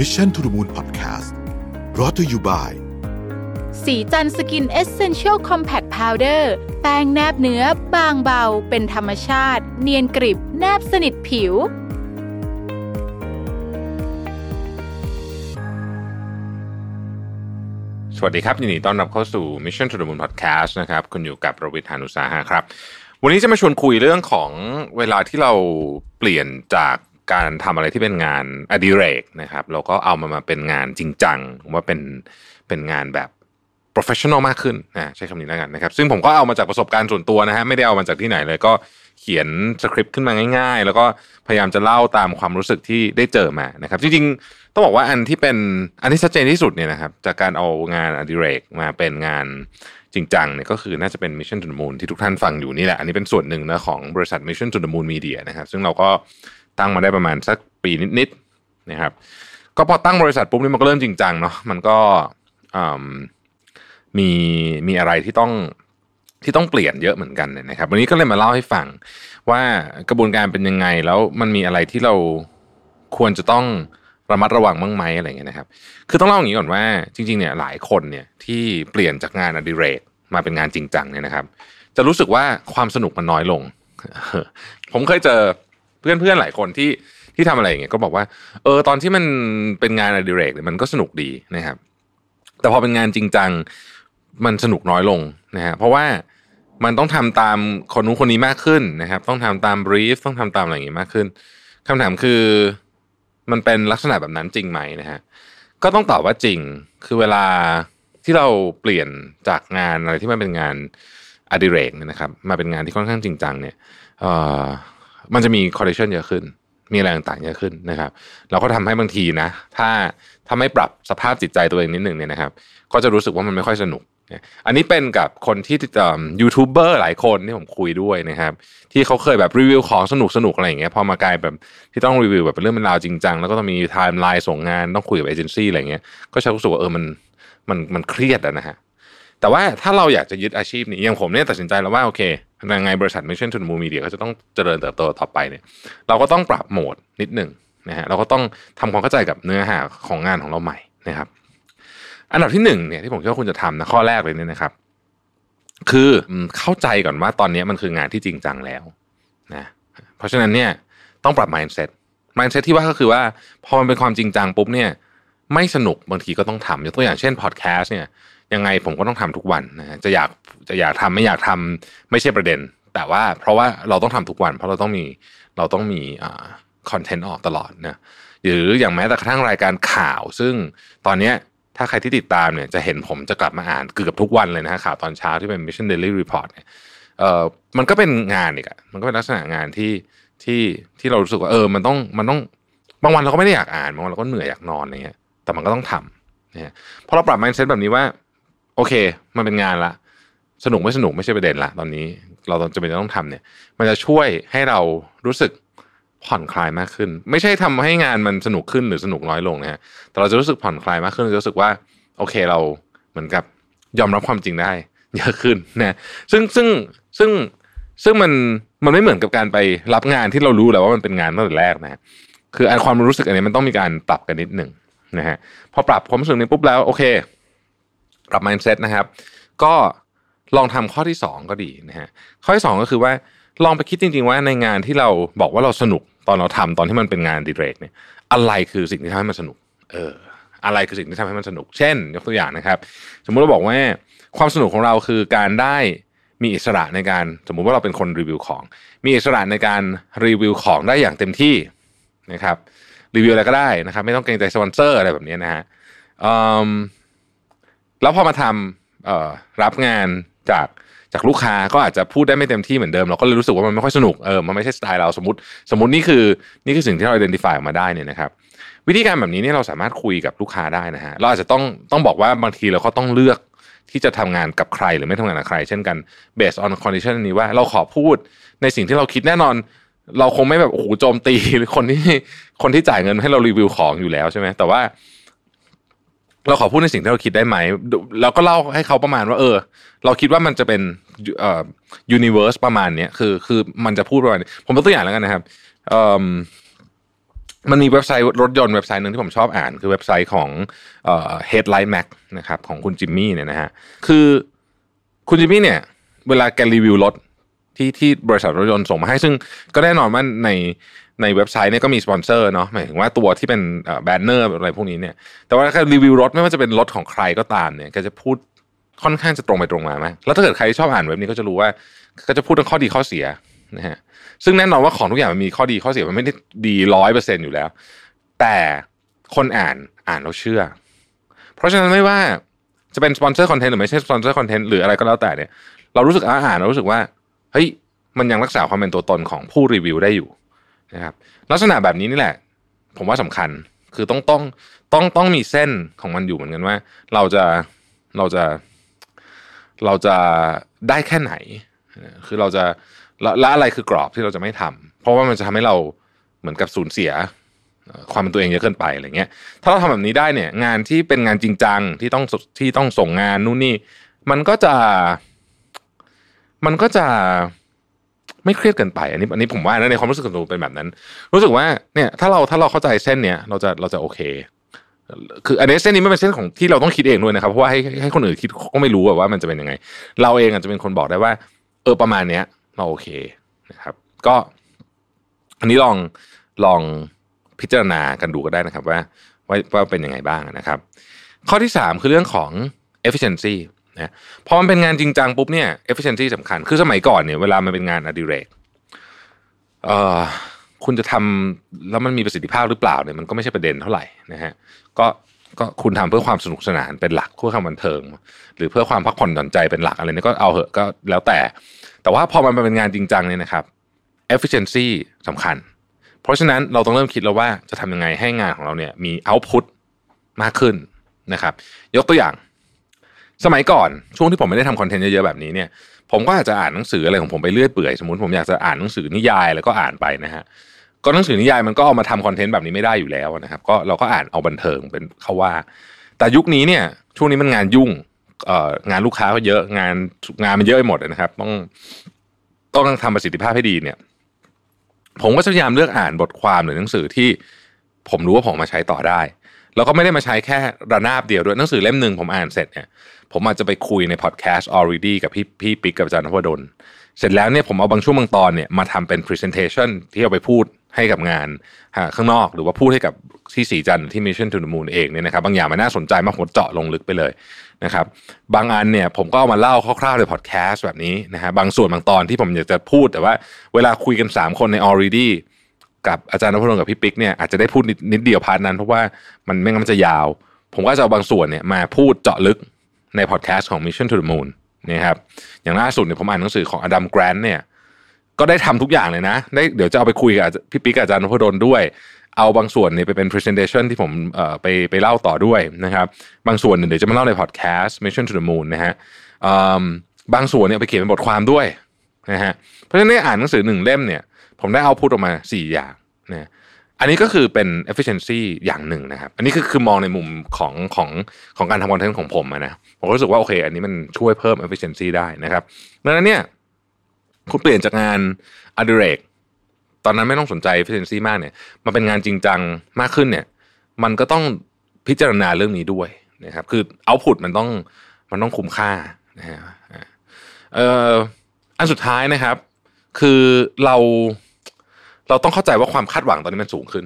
[0.00, 1.30] Mission to the Moon Podcast
[1.98, 2.72] รอ t ธออยู่บ่าย
[3.84, 6.52] สีจันสกินเอเซนเชียลคอมแพคพาวเดอร์
[6.82, 7.62] แป้งแนบเนื้อ
[7.94, 11.54] บางเบา เป็นธรรมชาติ เนียนกริบ แนบสนิทผิว
[18.16, 22.62] สวัสดีครับ ยินดีต้อนรับเข้าสู่ Mission to the Moon Podcast นะครับ คุณอยู่กับผมรวิศ หาญอุตสาหะครับ
[23.22, 24.50] วันนี้จะมาชวนคุยเรื่องของ
[24.96, 25.52] เวลาที่เรา
[26.18, 26.96] เปลี่ยนจาก
[27.32, 32.00] การทำอะไรที่เป็นงานอดิเรกนะครับ เราก็เอามามาเป็นงานจริงจังผมว่าเป็น
[32.68, 33.28] เป็นงานแบบ
[33.96, 38.72] professional มากขึ้นนะใช้คำนี้แล้วกันนะครับ ซึ่งผมก็เอามาจากประสบการณ์ส่วนตัวนะฮะไม่ได้เอามาจากที่ไหนเลยก็
[39.20, 39.48] เขียน
[39.82, 41.04] สคริปต์ขึ้นมาง่ายๆ แล้วก็
[41.46, 45.56] พยายามจะเล่าตามความรู้สึกที่ได้เจอมานะครับ จริงๆ ต้องบอกว่าอันที่เป็น
[46.02, 49.46] อันที่ชัดเจนที่สุดเนี่ยนะครับ จากการเอางานอดิเรกมาเป็นงาน
[50.14, 56.08] จริงจังเนี่ยก็คือน่าจะเป็น Mission to the Moon ที่ทุกท่านฟังอยู่นี่แหละ อันนี้เป็นส่วนหนึ่งนะของบริษัท Mission to the Moon Media นะครับ ซึ่งเราก็
[56.78, 59.12] ตั้งมาได้ประมาณสักปีนิดๆนะครับ
[59.76, 61.96] ก็พอตั้งบริษัทปุ๊บนี่มันก็เริ่มจริงจังเนาะมันก็
[64.18, 64.30] มี
[64.88, 65.52] มีอะไรที่ต้อง
[66.44, 68.86] ที่ต้องเปลี่ยนเยอะเหมือนกันนะครับ วันนี้ก็เลยมาเล่าให้ฟัง
[69.50, 69.60] ว่า
[70.08, 72.14] กระบวนการเป็นยังไงแล้วมันมีอะไรที่เรา
[73.16, 73.64] ควรจะต้อง
[74.32, 75.66] ระมัดระวังบ้างไหมอะไรเงี้ยนะครับ
[76.10, 76.82] คือต้องเล่าอย่างนี้ก่อนว่า
[77.14, 80.00] จริงๆเนี่ยหลายคนเนี่ยที่เปลี่ยนจากงานอดิเรก
[80.34, 81.44] มาเป็นงานจริงจังเนี่ยนะครับ
[81.96, 83.62] จะรู้สึกว่าความสนุกมันน้อยลง
[84.92, 85.40] ผมเคยเจอ
[86.00, 86.90] เพื่อนๆหลายคนที่
[87.36, 88.24] ที่ทำอะไรอย่างเงี้ยก็บอกว่า
[88.64, 89.24] เออตอนที่มัน
[89.80, 91.76] เป็นงานอดิเรกเนี่ยมันก็สนุกดีนะครับ
[92.60, 93.50] แต่พอเป็นงานจริงจัง
[94.44, 95.20] มันสนุกน้อยลง
[95.56, 96.04] นะฮะเพราะว่า
[96.84, 97.58] มันต้องทำตาม
[97.94, 101.26] คนนู้นคนนี้มากขึ้นนะครับ ต้องทำตามบรีฟต้องทำตามอะไรอย่างงี้มากขึ้น
[101.88, 102.42] คำถามคือ
[103.50, 105.20] มันเป็นลักษณะแบบนั้นจริงไหมนะฮะ
[105.82, 106.58] ก็ต้องตอบว่าจริง
[107.04, 107.44] คือเวลา
[108.24, 108.46] ที่เรา
[108.80, 109.08] เปลี่ยน
[109.48, 110.74] จากงานอะไรที่มันเป็นงาน
[111.50, 113.74] อดิเรกนะครับ มาเป็นงานที่ค่อนข้างจริงจังเนี่ย
[114.20, 114.24] เอ
[114.60, 114.64] อ
[115.34, 116.44] มันจะมี condition เยอะขึ้น
[116.92, 118.10] มีอะไรต่างๆเยอะขึ้นนะครับ
[118.50, 119.88] เราก็ทำให้บางทีนะ ถ้า
[120.46, 122.50] ถ้าไม่ปรับสภาพจิตใจตัวเองนิดหนึ่งเนี่ยนะครับ
[122.92, 124.02] ก็จะรู้สึกว่ามันไม่ค่อยสนุก
[124.66, 125.76] อันนี้เป็นกับคนที่
[126.40, 128.52] ยูทูบเบอร์หลายคนที่ผมคุยด้วยนะครับ
[128.92, 131.54] ที่เขาเคยแบบรีวิวของสนุกสนุกอะไรอย่างเงี้ยพอมากลายแบบ
[131.92, 136.02] ที่ต้องรีวิวแบบเป็นเรื่องเป็นราวจริงจังแล้วก็ต้องมีไทม์ไลน์ส่งงานต้องคุยกับเอเจนซี่อะไรเงี้ย
[136.34, 137.04] ก็จะรู้สึกว่าเออมัน
[137.68, 138.76] มันมันเครียดอะนะฮะ
[139.40, 142.20] แต่ว่าถ้าเราอยากจะยึดอาชีพนี้อย่างผมเนี่ยตัดสินใจแล้วว่าโอเค
[142.76, 145.62] ยังไงบริษัท Mission to the Moon Media ก็จะต้องเจริญเติบโตต่อไปเนี่ย
[146.08, 147.50] เราก็ต้องปรับโหมดนิดหนึ่ง
[147.88, 148.42] นะฮะเราก็ต้อง
[148.80, 151.28] ทำความเข้าใจกับเนื้อหาของงานของเราใหม่นะครับ
[152.32, 154.72] อันดับที่หนึ่งเนี่ยที่ผมคิดว่าคุณจะทำนะข้อแรกเลยเนี่ยนะครับ
[155.90, 156.10] คือ
[156.58, 158.82] เข้าใจก่อนว่าตอนนี้มันคืองานที่จริงจังแล้ว
[159.54, 159.64] นะ
[160.18, 160.70] เพราะฉะนั้นเนี่ย
[161.24, 161.88] ต้องปรับ mindset
[162.38, 163.22] mindset ที่ว่าก็คือว่า
[163.66, 164.90] พอมันเป็นความจริงจังปุ๊บเนี่ย
[165.54, 168.06] ไม่สนุกบางทีก็ต้องทำยกตัวอย่างเช่นพอดแคสต์เนี่ย
[168.54, 170.30] ยังไงผมก็ต้องทำทุกวันนะจะอยาก
[170.68, 172.58] จะอยากทำไม่อยากทำไม่ใช่ประเด็น
[172.94, 175.04] แต่ว่าเพราะว่าเราต้องทำทุกวัน เพราะเราต้องมี
[175.56, 176.44] เราต้องมีอ่า
[176.90, 177.96] คอนเทนต์ออกตลอดนะ
[178.44, 180.54] หรืออย่างแม้แต่กระทั่งรายการข่าว ซึ่ง
[181.06, 181.34] ตอนเนี้ย
[181.76, 186.66] ถ้าใครที่ติดตามเนี่ยจะเห็นผมจะกลับมาอ่านเกือบทุกวันเลยนะข่าวตอนเช้าที่เป็น Mission Daily Report เนี่ย
[187.18, 187.42] เอ่อ
[187.78, 189.92] มันก็เป็นงานอีกอะมันก็เป็นลักษณะงานที่
[190.44, 190.62] ที่
[191.00, 192.40] ที่เรารู้สึกว่าเออมันต้องมันต้อง
[193.02, 196.72] บางวันเราก็ไม่ได้อยากอ่านบางวันเราก็เหนื่อยอยากนอนอะไรเงี้ยแต่มันก็ต้องทำนะ
[197.06, 198.04] พอเราปรับ mindset แบบนี้ว่า
[198.76, 198.92] โอเค
[199.36, 199.92] มันเป็นงานละ
[200.64, 202.04] สนุกไม่สนุกไม่ใช่ประเด็นละตอนนี้
[202.48, 203.42] เราจะเป็นต้องทำเนี่ย
[203.78, 204.80] มันจะช่วยให้เรา
[205.26, 205.50] รู้สึก
[206.24, 209.78] ผ่อนคลายมากขึ้น ไม่ใช่ทำให้งานมันสนุกขึ้นหรือสนุกน้อยลงนะฮะ
[210.10, 211.68] แต่เราจะรู้สึกผ่อนคลายมากขึ้นจะรู้สึกว่า
[212.18, 212.58] โอเคเรา
[213.10, 213.44] เหมือนกับ
[213.98, 214.72] ยอมรับความจริงได้
[215.16, 215.96] เยอะขึ้นนะ
[216.32, 216.68] ซึ่งซึ่ง
[217.18, 217.30] ซึ่ง
[218.04, 218.32] ซึ่งมัน
[218.84, 219.58] มันไม่เหมือนกับการไป
[219.94, 222.00] รับงานที่เรารู้แล้วว่ามันเป็นงานตั้งแต่แรกนะ
[222.56, 224.70] คืออความรู้สึกอันนี้มันต้องมีการปรับกันนิดหนึ่ง
[225.18, 225.36] นะฮะ
[225.74, 227.02] พอปรับความรู้สึกนี้ปุ๊บแล้วโอเค
[228.30, 229.04] ปรับ mindset นะครับ
[229.62, 229.74] ก็
[230.56, 232.08] ลองทำข้อที่ 2 ก็ดีนะฮะ
[232.44, 233.12] ข้อที่ 2 ก็คือว่า
[233.64, 235.08] ลองไปคิดจริง ๆ ว่าในงานที่เรา
[235.40, 237.92] บอกว่าเราสนุกตอนเราทำตอนที่มันเป็นงานดีเรกเนี่ย
[238.32, 239.56] อะไรคือสิ่งที่ทำให้มันสนุก
[239.92, 240.14] เออ
[240.66, 242.78] อะไรคือสิ่งที่ทำให้มันสนุก เช่น ยกตัวอย่างนะครับ
[243.26, 243.78] สมมุติเราบอกว่า
[244.38, 245.76] ความสนุกของเราคือการได้
[246.42, 248.62] มีอิสระในการสมมุติว่าเราเป็นคนรีวิวของ
[249.04, 249.82] มีอิสระในการ
[250.24, 251.54] รีวิวของได้อย่างเต็มที่
[252.32, 252.56] นะครับ
[253.16, 255.62] รีวิวอะไรก็ได้นะครับ ไม่ต้องเกรงใจสปอนเซอร์อะไรแบบนี้นะฮะ
[258.02, 260.08] แล้วพอมาทำรับงาน
[260.50, 260.66] จาก
[261.12, 265.38] จากลูกค้าก็อาจจะพูดได้ไม่เต็มที่เหมือนเดิมเราก็เลยรู้สึกว่ามันไม่ค่อยสนุกเออมันไม่ใช่สไตล์เราสมมติ
[265.70, 266.24] สมมตินี่คือ
[266.66, 268.30] นี่คือสิ่งที่เรา identify ออกมาได้เนี่ยนะครับ
[268.88, 271.62] วิธีการแบบนี้เนี่ยเราสามารถคุยกับลูกค้าได้นะฮะเราอาจจะต้อง
[271.92, 273.38] ต้องบอกว่าบางทีเราก็ต้องเลือก
[273.90, 275.96] ที่จะทำงานกับใครหรือไม่ทำงานกับใคร เช่นกัน
[276.38, 278.16] based on condition นี้ว่าเราขอพูด
[278.62, 279.54] ในสิ่งที่เราคิดแน่นอน
[280.18, 282.02] เราคงไม่แบบโอ้โหโจมตีหรือคนที่
[282.62, 284.80] คนที่จ่ายเงินให้เรารีวิวของอยู่แล้วใช่ไหมแต่ว่า
[286.48, 287.56] เราขอพูดในสิ่งที่เราคิดได้ไหม
[288.22, 289.56] เราก็เล่าให้เขาประมาณว่าเออ
[290.04, 290.80] เราคิดว่ามันจะเป็น
[291.40, 291.62] เอ่อ
[292.12, 295.42] universe ประมาณเนี้ยคือ คือมันจะพูดประมาณนี้ผมยกตัวอย่างแล้วกันนะครับ
[295.88, 296.24] เอ่อ
[297.70, 300.48] มันมีเว็บไซต์รถยนต์เว็บไซต์หนึ่งที่ผมชอบอ่าน คือเว็บไซต์ของ
[301.04, 302.06] เอ่อ Headlight Mag
[302.38, 303.68] นะครับของคุณจิมมี่เนี่ยนะฮะ
[304.06, 304.26] คือ
[305.28, 305.78] คุณจิมมี่เนี่ย
[306.28, 307.14] เวลาแกรีวิวรถ
[307.76, 309.34] ที่ที่บริษัทรถยนต์ส่งมาให้ซึ่ง
[309.74, 310.50] ก็แน่นอนว่าใน
[311.22, 313.60] ในเว็บไซต์เนี่ยก็มีสปอนเซอร์เนาะหมายถึงว่าตัวที่เป็น
[314.04, 315.14] แบนเนอร์อะไรพวกนี้เนี่ย
[315.46, 318.36] แต่ว่าการรีวิวรถไม่ว่าจะเป็นรถของใครก็ตามเนี่ยก็จะพูด
[319.02, 321.68] ค่อนข้างจะตรงไปตรงมาไหมแล้วถ้าเกิดใครชอบอ่านเว็บนี้ก็จะรู้ว่า
[322.28, 323.24] ก็จะพูดถึงข้อดีข้อเสีย
[323.76, 323.96] นะฮะ
[324.44, 326.32] ซึ่งแน่นอนว่าของทุกอย่างมันมีข้อดีข้อเสียมันไม่ได้
[326.66, 327.68] ดีร้อยเปอร์เซ็นต์อยู่แล้ว
[328.40, 328.56] แต่
[329.36, 329.76] คนอ่าน
[330.08, 330.60] อ่านเราเชื่อ
[331.56, 332.18] เพราะฉะนั้นไม่ว่า
[332.94, 335.50] จะเป็น sponsored content หรือไม่ใช่ sponsored content หรืออะไรก็แล้วแต่เนี่ย
[335.94, 336.98] เรารู้สึกอ่านเรารู้สึกว่า
[337.52, 337.66] เฮ้ย
[338.18, 340.28] มันยังรักษาความเป็นตัวตนของผู้รีวิวได้อยู่
[340.94, 341.14] นะครับ
[341.50, 342.34] ลักษณะแบบนี้นี่แหละ
[342.96, 343.50] ผมว่าสำคัญ
[343.94, 344.42] คือต้องต้อง
[344.92, 346.76] ต้องต้องมีเส้นของมันอยู่เหมือนกันว่า
[347.14, 347.44] เราจะ
[348.18, 348.44] เราจะ
[349.84, 350.16] เราจะ
[350.88, 351.32] ได้แค่ไหน
[352.26, 352.64] คือเราจะ
[353.42, 355.74] ละอะไรคือกรอบที่เราจะไม่ทำเพราะว่ามันจะทำให้เรา
[356.40, 357.12] เหมือนกับสูญเสีย
[358.12, 359.28] ความเป็นตัวเองเยอะเกินไปอะไรเงี้ย
[359.62, 362.24] ถ้าเราทำแบบนี้ได้เนี่ย งานที่เป็นงานจริงจังที่ต้อง
[362.58, 363.74] ที่ต้องส่งงานนู่นนี่
[364.30, 364.74] มันก็จะ
[366.66, 367.06] มันก็จะ
[368.46, 370.88] ไม่เครียดเกินไป อันนี้อันนี้ผมว่านะในความรู้สึกของตัวเป็นแบบนั้น
[371.34, 371.64] รู้สึกว่า
[371.94, 374.18] เนี่ยถ้าเราถ้าเราเข้าใจเส้นเนี้ยเราจะเราจะโอเค
[375.46, 379.72] คืออันนี้เส้นนี้ไม่เป็นเส้นของที่เราต้องคิดเองด้วยนะครับเพราะว่าให้ให้คนอื่นคิดก็ไม่รู้ว่ามันจะเป็นยังไง
[380.22, 381.32] เราเองอาจจะเป็นคนบอกได้ว่า
[381.82, 382.44] เออประมาณเนี้ย
[382.76, 383.06] เราโอเค
[383.70, 383.94] นะครับ
[384.26, 384.36] ก็
[385.60, 385.96] อันนี้ลอง
[386.64, 386.80] ลอง
[387.60, 389.00] พิจารณากันดูก็ได้นะครับว่า
[389.48, 390.78] ว่าว่าเป็นยังไงบ้างนะครับ
[391.48, 392.50] ข้อที่สามคือเรื่องของ
[393.08, 393.54] efficiency
[393.96, 394.10] นะ
[394.46, 398.46] พอมันเป็นงานจริงจังปุ๊บเนี่ย efficiency สำคัญ คือสมัยก่อนเนี่ยเวลามันเป็นงานอดิเรก
[399.86, 400.20] เอ่อ
[400.84, 404.52] คุณจะทำแล้วมันมีประสิทธิภาพหรือเปล่าเนี่ยมันก็ไม่ใช่ประเด็นเท่าไหร่นะฮะ
[404.98, 405.06] ก็
[405.58, 408.00] ก็คุณทำเพื่อความสนุกสนานเป็นหลักเพื่อความบันเทิง
[408.56, 411.38] หรือเพื่อความพักผ่อนหย่อนใจเป็นหลักอะไรเนี่ยก็เอาเหอะก็แล้วแต่
[412.02, 413.64] แต่ว่าพอมันเป็นงานจริงจังเนี่ยนะครับ
[414.34, 414.86] efficiency
[415.28, 415.56] สำคัญ
[416.22, 419.64] เพราะฉะนั้นเราต้องเริ่มคิดแล้วว่าจะทำยังไงให้งานของเราเนี่ยมี output
[420.42, 420.74] มากขึ้น
[421.32, 421.52] นะครับ
[421.96, 422.34] ยกตัวอย่าง
[423.44, 425.68] สมัยก่อนช่วงที่ผมไม่ได้ทำคอนเทนต์เยอะๆแบบนี้เนี่ย
[426.12, 430.42] ผมก็อาจจะอ่านหนังสืออะไรของผมไปเรื่อยเปื่อยสมมติผมอยากจะอ่านหนังสือนิยายแล้วก็อ่านไปนะฮะ
[431.04, 435.52] ก็หนังสือนิยายมันก็เอามาทำคอนเทนต์แบบนี้ไม่ได้อยู่แล้วนะครับ ก็เราก็อ่านเอาบันเทิงเป็นเขาว่า
[436.18, 436.82] แต่ยุคนี้เนี่ย
[437.16, 437.90] ช่วงนี้มันงานยุ่ง
[438.90, 439.94] งานลูกค้าก็เยอะงาน
[440.44, 441.52] งานมันเยอะไปหมดนะครับ ต้อง
[442.74, 443.96] ต้องทำประสิทธิภาพให้ดีเนี่ย
[445.22, 447.28] ผมก็พยายามเลือกอ่านบทความหรือหนังสือที่
[448.10, 449.20] ผมรู้ว่าผมมาใช้ต่อได้
[449.76, 450.58] แล้วก็ไม่ได้มาใช้แค่
[450.92, 452.86] ระนาบเดียวด้วยหนังสือเล่มหนึ่งผมอ่านเสร็จเนี่ย
[453.32, 456.60] ผมอาจจะไปคุยในพอดแคสต์ already กับพี่พี่ปิ๊กกับอาจารย์นพดล
[457.18, 460.64] เสร็จแล้วเนี่ยผมเอาบางช่วงบางตอนเนี่ยมาทำเป็น presentation ที่เอาไปพูด
[460.96, 461.48] ให้กับงาน
[462.14, 463.14] ข้างนอกหรือว่าพูดให้กับ
[463.54, 467.32] ที่สีจันที่ Mission to the Moon เองเนี่ยนะครับบางอย่างมันน่าสนใจมากผมเจาะลงลึกไปเลย
[467.84, 468.04] นะครับ
[468.54, 473.32] บางอันเนี่ยผมก็เอามาเล่าคร่าวๆในพอดแคสต์แบบนี้นะฮะบางส่วนบางตอนที่ผมอยากจะพูดแต่ว่า
[473.74, 475.28] เวลาคุยกัน 3 คนใน already
[476.08, 477.82] กับอาจารย์นพดลกับพี่ปิ๊กเนี่ยอาจจะได้พูด
[478.12, 479.00] นิดเดียวพาร์ทนั้นเพราะว่า
[479.48, 480.26] มันไม่งั้นมันจะยาว
[480.74, 482.58] ผมก็จะเอาบางส่วนเนี่ยมาพูดเจาะลึก
[483.16, 484.46] ในพอดแคสต์ของ Mission to the Moon
[484.90, 485.16] นะครับ
[485.62, 487.60] อย่างล่าสุดเนี่ยผมอ่านหนังสือของอดัมแกรนเนี่ย
[488.38, 491.82] ก็ได้ทำทุกอย่างเลยนะได้เดี๋ยวจะเอาไปคุยกับพี่ปิ๊กอาจารย์นพดลด้วย
[492.36, 494.10] เอาบางส่วนเนี่ยไปเป็น presentation ที่ผม
[494.62, 496.06] ไปไปเล่าต่อด้วยนะครับ
[496.46, 498.92] บางส่วนเดี๋ยวจะมาเล่าในพอดแคสต์ Mission to the Moon นะฮะ
[500.34, 501.66] บางส่วนเนี่ยไปเขียนเป็นบทความด้วย
[502.32, 502.52] นะฮะ
[502.84, 504.22] เพราะฉะนั้นอ่านหนังสือหนึ่งเล่มเนี่ย
[504.60, 505.92] ผมได้เอาพูดออกมาสี่อย่าง
[506.32, 506.48] นะ
[507.00, 510.26] อันนี้ก็คือเป็น efficiency อย่างหนึ่งนะครับ อันนี้คือคือมองในมุม
[510.58, 511.10] ของของ
[511.58, 515.62] ของการทำคอนเทนต์ของผมนะ ผมรู้สึกว่าโอเค อันนี้มันช่วยเพิ่ม efficiency ได้นะครับ
[516.04, 516.42] ดังนั้นเนี่ย
[517.50, 518.20] คุณเปลี่ยนจากงาน
[518.78, 519.18] อดิเรก
[520.04, 521.52] ตอนนั้นไม่ต้องสนใจ efficiency มากเนี่ย
[521.84, 522.60] มาเป็นงานจริงจัง
[523.00, 523.44] มากขึ้นเนี่ย
[524.02, 524.44] มันก็ต้อง
[525.06, 526.08] พิจารณาเรื่องนี้ด้วย
[526.44, 527.68] นะครับ คือ output มันต้อง
[528.30, 528.92] มันต้องคุ้มค่า
[529.38, 529.58] นะฮะ
[531.78, 532.56] อันสุดท้ายนะครับ
[533.20, 533.42] คือ
[533.84, 533.96] เรา
[535.28, 537.04] เราต้องเข้าใจว่าความคาดหวังตอนนี้มันสูงขึ้น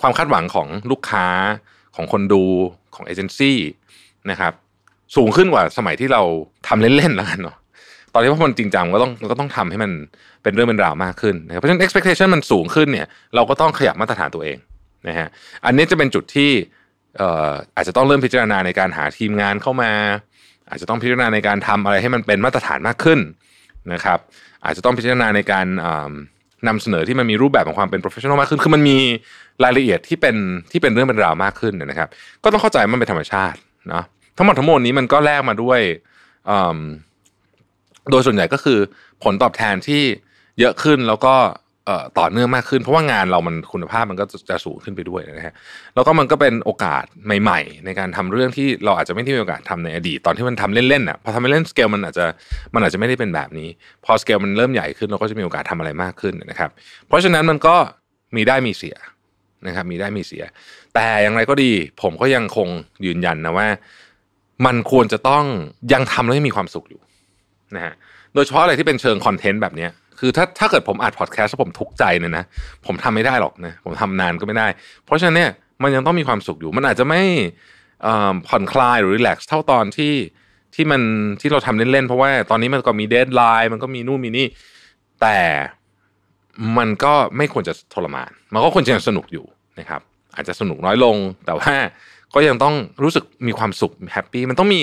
[0.00, 1.26] ความคาดหวังของลูกค้า
[1.96, 2.42] ของคนดู
[2.94, 3.58] ของเอเจนซี่
[4.30, 4.52] นะครับ
[5.16, 6.22] สูงขึ้นกว่าสมัยที่เรา
[6.68, 7.56] ทำเล่นๆแล้วกันเนาะ
[8.14, 9.92] ตอนนี้พอมันจริงจังก็ต้องก็ต้องทำให้มัน
[10.42, 14.58] เป็นเรื่องเป็นราวมากขึ้นนะครับเพราะฉะนั้น expectation มันสูงขึ้นเนี่ยเราก็ต้องขยับมาตรฐานตัวเอง
[15.08, 15.28] นะฮะ
[15.64, 16.50] อันนี้จะเป็นจุดที่
[17.18, 19.92] เอ่ออาจจะต้องเริ่มพิจารณาในการหาทีมงานเข้ามา
[20.70, 23.20] อาจจะต้องพิจารณาในการทำอะไรให้มันเป็นมาตรฐานมากขึ้น
[23.92, 24.18] นะครับ
[24.64, 25.66] อาจจะต้องพิจารณาในการ
[26.68, 28.96] นำเสนอที่มันมีรูปแบบของความเป็น professional มากขึ้น คือมันมี
[29.64, 30.36] รายละเอียดที่เป็น
[30.72, 32.08] ที่เป็นเรื่องเป็นราวมากขึ้นนะครับ
[32.44, 34.04] ก็ต้องเข้าใจมันเป็นธรรมชาติเนาะ
[34.36, 35.80] ทั้งหมดทั้งมวลนี้มันก็แลกมาด้วย
[38.10, 38.78] โดยส่วนใหญ่ก็คือ
[39.22, 40.02] ผลตอบแทนที่
[40.60, 41.34] เยอะขึ้นแล้วก็
[42.18, 45.54] ต่อเนื่องมากขึ้น เพราะว่างานเรามันคุณภาพมันก็จะสูงขึ้นไปด้วยนะฮะ
[45.94, 47.04] แล้วก็มันก็เป็นโอกาส
[47.42, 52.26] ใหม่ ๆ ในการทำเรื่องที่เราอาจจะไม่ได้มีโอกาสทำในอดีตตอนที่มันทำเล่นๆอะพอทำเล่นสเกลมันอาจจะ
[52.74, 53.68] มันอาจจะไม่ได้เป็นแบบนี้
[54.04, 56.70] พอสเกลมันเริ่มใหญ่ขึ้นเราก็จะมีโอกาสทำอะไรมากขึ้นนะครับ
[57.06, 57.76] เพราะฉะนั้นมันก็
[58.36, 58.96] มีได้มีเสีย
[59.66, 60.44] นะครับ มีได้มีเสีย
[60.94, 61.72] แต่อย่างไรก็ดี
[62.02, 62.68] ผมก็ยังคง
[63.06, 63.68] ยืนยันนะว่า
[64.66, 65.44] มันควรจะต้อง
[65.92, 67.00] ยังทำแล้วมีความสุขอยู่
[67.76, 67.94] นะฮะ
[68.34, 69.90] โดยเฉพาะอะไรที่เป็นเชิงคอนเทนต์แบบเนี้ย
[70.24, 72.44] คือถ้าถ้าเกิดผมอัดพอดแคสต์แล้วผมทุกใจเนี่ยนะ
[72.86, 74.66] ผมทำไม่ได้หรอกนะผมทำนานก็ไม่ได้
[75.04, 75.50] เพราะฉะนั้นเนี่ย
[75.82, 77.22] มันยังต้องมีความสุขอยู่ มันอาจจะไม่
[78.48, 80.12] ผ่อนคลายหรือ relax เท่าตอนที่
[80.74, 81.02] ที่มัน
[81.40, 84.46] ที่เราทำเล่นๆเพราะว่าตอนนี้มันก็มี deadline มันก็มีนู่นมีนี่
[85.20, 85.38] แต่
[86.78, 89.44] มันก็ไม่ควรจะทรมาน มันก็ควรจะสนุกอยู่
[89.78, 90.00] นะครับ
[90.34, 91.72] อาจจะสนุกน้อยลง แต่ว่า
[92.34, 94.82] ก็ยังต้องรู้สึกมีความสุข happy มันต้องมี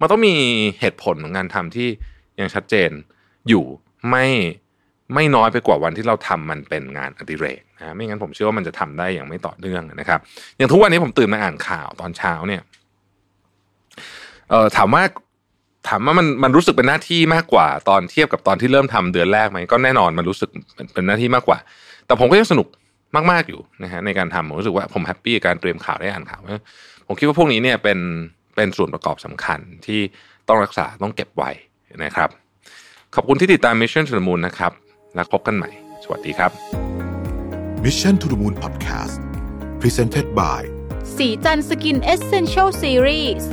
[0.00, 0.34] มันต้องมี
[0.80, 1.88] เหตุผลของงานทำที่
[2.40, 2.90] ยังชัดเจน
[3.48, 3.64] อยู่
[4.10, 4.24] ไม่
[5.14, 10.20] ไม่น้อยไปกว่าวันที่เราทำมันเป็นงานอดิเรกนะไม่งั้นผมเชื่อว่ามันจะทำได้อย่างไม่ต่อเนื่องนะครับ
[10.56, 12.62] อย่างทุกวันนี้ผมตื่นมาอ่านข่าวตอนเช้าเนี่ย
[14.50, 15.02] เออถามว่า
[15.88, 20.50] ถามว่ามันมันรู้สึกเป็นหน้าที่มากกว่าตอนเทียบกับตอนที่เริ่มทำเดือนแรกไหมก็แน่นอนมันรู้สึก
[20.94, 21.58] เป็นหน้าที่มากกว่า
[22.06, 22.66] แต่ผมก็ยังสนุก
[23.30, 26.40] มากๆอยู่นะฮะในการทำผมรู้สึกว่าผมแฮปปี้กับการเตรียมข่าวได้อ่านข่าว
[27.06, 27.98] ผมคิดว่าพวกนี้เนี่ยเป็น
[28.56, 30.00] เป็นส่วนประกอบสำคัญที่
[30.48, 31.50] ต้องรักษาต้องเก็บไว้
[32.04, 32.30] นะครับ
[33.14, 34.72] ขอบคุณที่ติดตาม Mission to the Moon นะครับ
[35.14, 35.70] แล้วพบกันใหม่
[36.04, 36.50] สวัสดีครับ
[37.84, 39.16] Mission to the Moon Podcast
[39.80, 40.60] Presented by
[41.16, 43.48] สีจันสกินเอเซนเชลซีรีส์